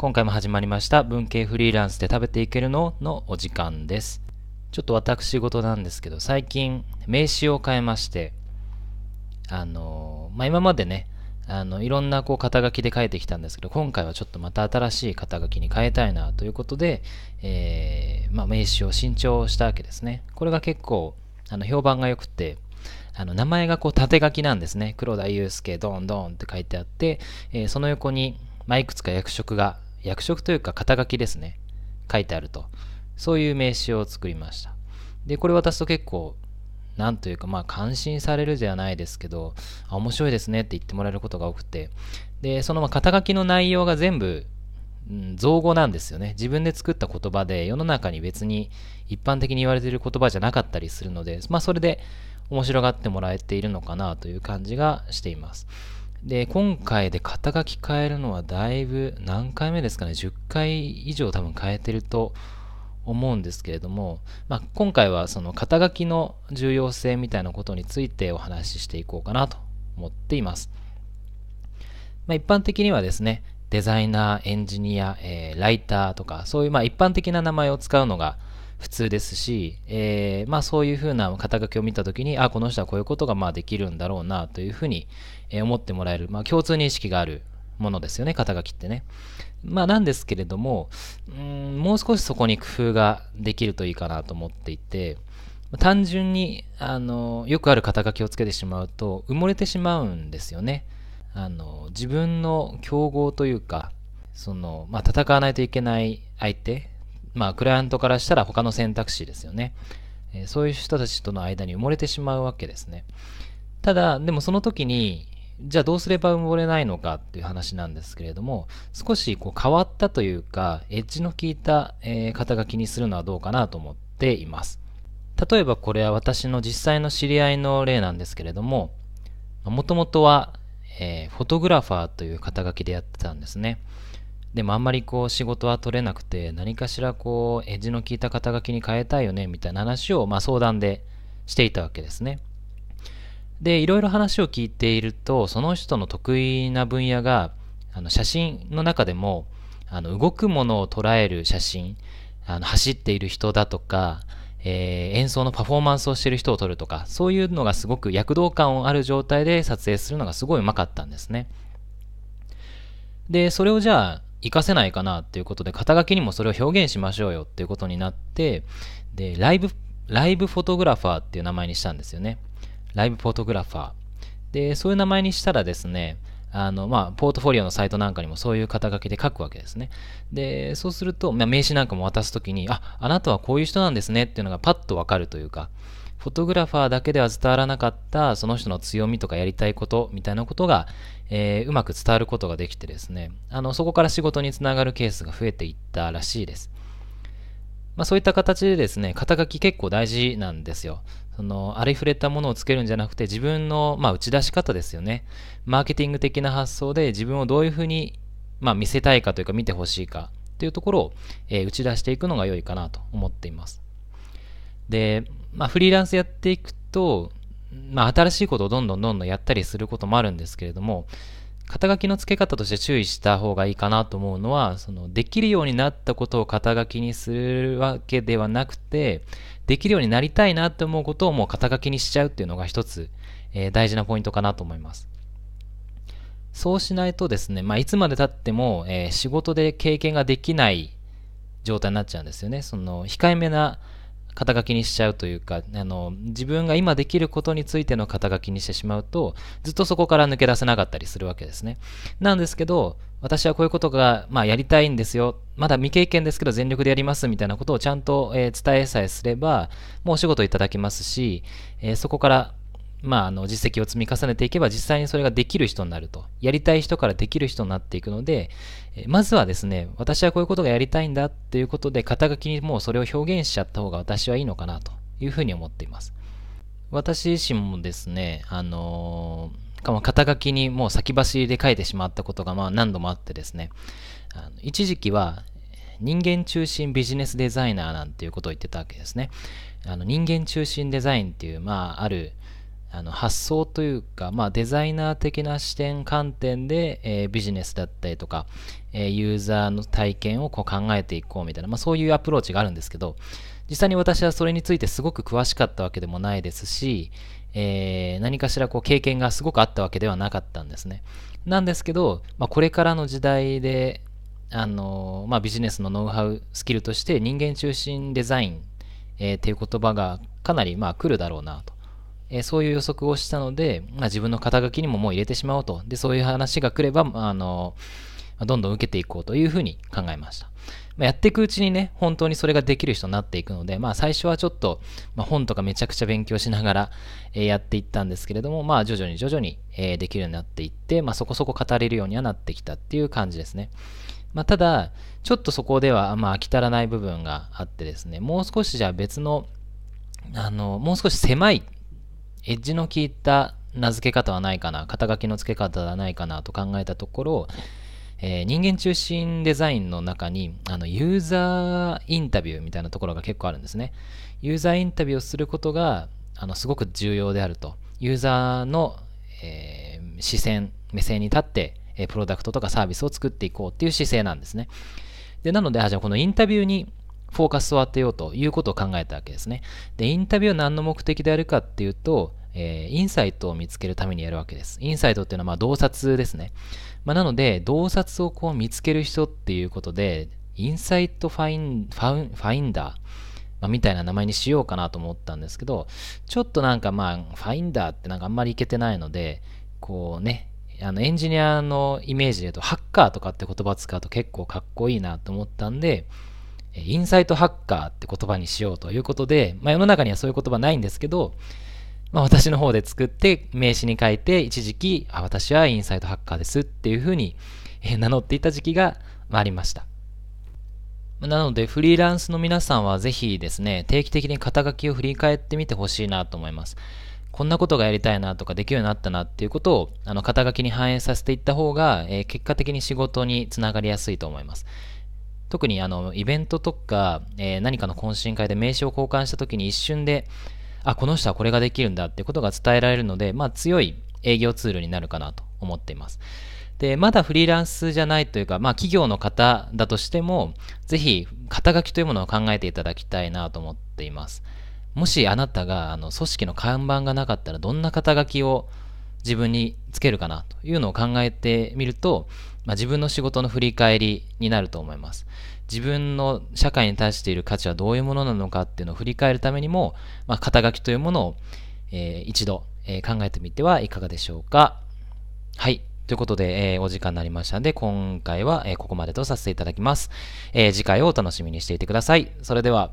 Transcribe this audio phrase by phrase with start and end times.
[0.00, 4.22] 今回も始まりました文系フリーランスで食べていけるののお時間です
[4.72, 8.32] ちょっと私事なんですけど最近名刺を変えまして
[9.50, 11.06] あのまあ今までね
[11.46, 17.02] あのいろんなこう肩書きで書いてきたんですけど今回はちょっとまた新しい肩書きに変えたいなということで、
[17.42, 21.14] えーまあ、名刺を新調したわけですねこれが結構
[21.50, 22.56] あの評判が良くて
[23.14, 24.94] あの名前がこう縦書きなんですね。
[24.96, 27.20] 黒田祐介ドンドンって書いてあって、
[27.52, 31.58] えー、その横に、まあ、いくつか役職が、役職というか肩書きですね。
[32.10, 32.66] 書いてあると。
[33.16, 34.72] そういう名刺を作りました。
[35.26, 36.36] で、これ渡すと結構、
[36.96, 39.54] なんというか、まあ、感心されるじゃないですけど、
[39.90, 41.90] 面白いですねって言ってもらえることが多くて、
[42.40, 44.46] で、その肩書きの内容が全部、
[45.10, 46.30] うん、造語なんですよね。
[46.30, 48.70] 自分で作った言葉で世の中に別に
[49.08, 52.00] 一般的に言われている言葉じゃなかったりするので、まあそれで
[52.48, 55.66] 面白がってもらえているのかなという感じがしています。
[56.22, 62.34] で、今回で肩書き変えるのはだいぶ何回目ですかね、10回以上多分変えてると
[63.06, 69.56] 思うんですけれども、まあ、今回はその肩書きの重要性みたいなことについてお話ししていこうかなと
[69.96, 70.70] 思っています。
[72.26, 78.36] まあ、一般的にはですね、デザイナー、エンジニア、えー、ライターとか、そういうまあ一般的な名前を使うのが
[78.80, 85.06] 普通ですし、えー、まあそういうふうな肩書きを見たときに、あ、この人はこういうことがまあできるんだろうなというふうに
[85.52, 87.42] 思ってもらえる、まあ共通認識がある
[87.78, 89.04] ものですよね、肩書きってね。
[89.62, 90.88] まあなんですけれども、
[91.28, 95.18] うんもう少しそこに工夫ができるといいかなと思っていて、
[95.78, 100.86] 単純にあのよくある肩書きをつけてしまうと埋もれてしまうんですよね。
[101.34, 103.92] あの自分の競合というか、
[104.32, 106.88] そのまあ、戦わないといけない相手
[107.34, 109.74] まあ、クライアントからしたら他の選択肢ですよね。
[110.32, 113.04] えー、そういう人たちとの間に埋もれてしまうわけですね。
[113.82, 115.26] ただ、でもその時に、
[115.62, 124.80] じゃあどうすれば埋もれないのかっていう話なんですけれども、少しこう変わったというか、エッジの効いた、えー、肩書きにするのはどうかなと思っています。
[125.50, 128.90] 例えばこれは私の実際の知り合いの例なんですけれども、
[129.64, 130.54] もともとは、
[130.98, 133.80] えー、フォトグラファーという肩書きでやってたんですね。
[134.54, 141.04] でもあんまりこう仕事は取れなくて何かしらこうエッジの効いた肩書きに変えたいよねみたいな話をまあ相談で
[141.46, 142.40] していたわけですね。
[143.60, 147.52] でいろいろ話を聞いているとその人の得意な分野が
[147.92, 149.46] あの写真の中でも
[149.88, 151.96] あの動くものを捉える写真
[152.46, 154.20] あの走っている人だとか、
[154.64, 161.48] えー、演奏のパフォーマンスをしている人を撮るとかそういうのがすごく躍動感ある状態で撮影するのがすごいうまかったんですね。
[163.28, 168.64] でそれをじゃあ活かせないかなっていうことで、肩書きにもそれを表現しましょうよっていうことになって、
[169.14, 169.70] で、ライブ、
[170.06, 172.38] ライブフォトグラファーっていう名前にしたんですよね。
[172.94, 173.90] ライブフォトグラファー。
[174.52, 176.16] で、そういう名前にしたらですね、
[176.52, 179.90] あの、まあ、ポートフォリオのサイトなんかにもそういう肩書きで書くわけですね。
[180.32, 185.68] で、そうすると、まあ、名刺なんかも渡すときに、あ、あなたはこういう人なんですねっていうのがパッとわかるというか、
[186.20, 190.86] フォトグラファーだけでは伝わらなかったその人の強みとかやりたいことみたいなことが、
[191.30, 193.32] えー、うまく伝わることができてですね。
[193.48, 196.70] あのそこから仕事につながるケースが増えていったらしいです、
[197.96, 201.00] まあ、そういった形でですね肩書き結構大事なんですよ。
[201.36, 205.24] そのありふれたものをつけるんじゃなくて自分の、まあ、打ち出し方ですよね。
[205.64, 208.18] マーケティング的な発想で自分をどういうふうに、
[208.60, 211.12] まあ、見せたいかというか見てほしいかというところを、
[211.48, 213.80] えー、打ち出していくのが良いかなと思っています。
[214.90, 217.30] でまあ、フリーランスやっていくと、
[217.92, 221.06] まあ、新しいことをどんどんどんどんやったりすることもあるんですけれども、
[221.66, 229.22] 肩書きの付け方として注意した方がいいかなと思うのは、そのできるようになったことを肩書きにするわけではなくて、
[229.66, 233.08] できるようになりたいなって思うことをもう肩書きにしちゃうっていうのが一つ、
[233.52, 235.08] えー、大事なポイントかなと思います。
[236.52, 240.90] そうしないとですね、まあ、いつまでたっても、えー、仕事で経験ができない
[241.62, 242.62] 状態になっちゃうんですよね。
[242.62, 243.78] その控えめな
[244.34, 251.78] 肩書きにしちゃうというかあの自分が今できることについての肩書きにしてしまうとずっとそこから抜け出せなかったりするわけですね。
[252.20, 255.36] なんですけど私はこういうことが、まあ、やりたいんですよ。
[255.56, 259.68] まだ未経験ですけど全力でやりますみたいなことをちゃんと、えー、伝えさえすれば
[260.04, 261.42] もうお仕事いただきますし、
[261.82, 262.54] えー、そこから
[263.02, 266.24] まあ、あの実績を積み重ねていけば実際にそれができる人になると。
[266.40, 268.50] やりたい人からできる人になっていくので、
[268.96, 276.12] えまずはですね、私はこういうことがやりたいんだっていうことで、肩書きにもうそれを表現しちゃった方が私はいいのかなというふうに思っています。
[276.90, 283.70] 私自身もですね、あのー、肩書きにもう先走りで書いてしまったことがまあ何度もあってですね、
[284.34, 285.44] あの一時期は
[286.00, 289.30] 人間中心ビジネスデザイナーなんていうことを言ってたわけですね。
[289.86, 292.32] あの人間中心デザインっていう、まあ、ある
[292.92, 298.46] あの発想というか、まあ、デザイナー的な視点観点で、えー、ビジネスだったりとか、
[298.92, 303.16] えー、ユーザーの体験をこう考えていこうみたいな、まあ、そういうアプローチがあるんですけど
[303.68, 307.12] 実際に私はそれについてすごく詳しかったわけでもないですし、
[307.54, 311.04] えー、何かしらこう経験がすごくあったわけではなかったんですね。
[311.46, 314.02] なんですけど、まあ、これからの時代で、
[314.50, 318.62] あのまあ、ビジネスのノウハウ、スキルとして人間中心デザイン、
[319.18, 321.72] えー、っていう言葉がかなりまあ来るだろうなと。
[322.30, 325.82] え、そういう予測をしたので、まあ、自分の肩書きにももう入れてしまおうと。
[325.86, 327.74] で、そういう話が来れば、あの
[328.46, 330.48] どんどん受けていこうというふうに考えました。
[330.96, 334.80] まあ、やっていくうちにね、本当にそれができる人になっていくので、まあ最初はちょっと、
[335.16, 336.90] まあ、本とかめちゃくちゃ勉強しながら、
[337.32, 343.70] えー、やっていったんですけれども、まあ徐々に徐々に、えー、できるようになっていって、まあそこそこ語れるようにはなってきたっていう感じですね。
[344.34, 344.90] まあただ、
[345.22, 349.46] ちょっとそこでは、まあ飽き足らない部分があってですね、もう少しじゃあ別の、
[350.34, 351.62] あの、もう少し狭い、
[352.46, 357.48] エッジの効いた名付け方はないかな、肩書きの付け方はないかなと考えたところ、
[358.22, 363.92] えー、人間中心デザインの中にあのユーザーインタビューみたいなところが結構あるんですね。
[364.42, 367.76] ユーザーインタビューをすることがあのすごく重要であると。
[367.98, 368.96] ユーザーの、
[369.42, 374.68] えー、視線、目線に立って、え、プロダクトとかサービスを作っていこうっていう姿勢なんですね。
[375.42, 376.90] でなので、あじゃあこのインタビューに
[377.30, 379.62] フォーカスを当てようということを考えたわけですね。
[379.96, 384.78] で、インタビューは何の目的であるかっていうと、えー、インサイトを見つけるためにやるわけです。
[384.80, 386.52] インサイトっていうのはまあ洞察ですね。
[387.04, 392.94] まあ、なので、洞察をこう見つける人っていうことで、インサイトファインファファインダー、
[393.60, 395.86] まあ、みたいな名前にしようかなと思ったんですけど、
[396.26, 399.42] ちょっとなんかまあ、ファインダーってなんかあんまりいけてないので、
[399.80, 400.48] こうね、
[400.82, 406.06] あのエンジニアのイメージで言うと、ハッカーとかって言葉を使うと結構かっこいいなと思ったんで、
[406.74, 411.34] インサイトハッカーって言葉にしようということで、まあ、世の中にはそういう言葉ないんですけど、
[412.12, 417.36] まあ、私の方で作って名刺に書いて一時期あ私はインサイトハッカーですっていうふうに
[417.98, 418.98] 名乗っていた時期が
[419.30, 419.86] ありました。
[421.20, 426.76] なのでフリーランスの皆さんはぜひですね定期的に肩書きを振り返ってみてほしいなと思います。
[427.30, 434.66] こんなことがやりたいなとかできるようになったなっていうことをあの肩書きに反映させていった方が、えー、結果的に仕事につながりやすいと思います。
[435.50, 440.26] 特にあのイベントとか、えー、何かの懇親会で名刺を交換した時に一瞬で
[440.82, 446.20] あ、この人はこれができるんだってことが伝えられるので、まあ強い営業ツールになるかなと思っています。
[446.78, 450.54] で、まだフリーランスじゃないというか、まあ企業の方だとしても、
[450.86, 454.42] ぜひ肩書きというものを考えていただきたいなと思っています。
[454.94, 458.68] もしあなたがあの組織の看板がなかったらどんな肩書きを
[459.24, 462.28] 自分につけるかなというのを考えてみると、
[462.64, 465.26] まあ、自分の仕事の振り返りになると思います。
[465.70, 469.94] 自分の社会に対している価値はどういうものなのかっていうのを振り返るためにも、
[470.26, 471.36] まあ、肩書きというものを、
[471.92, 474.80] えー、一度、えー、考えてみてはいかがでしょうか。
[475.56, 475.82] はい。
[476.06, 480.10] ということで、えー、お時間になりましたので、今回は、えここまでとさせていただきます。
[480.52, 482.32] え次回をお楽しみにしていてください。
[482.42, 482.90] それでは。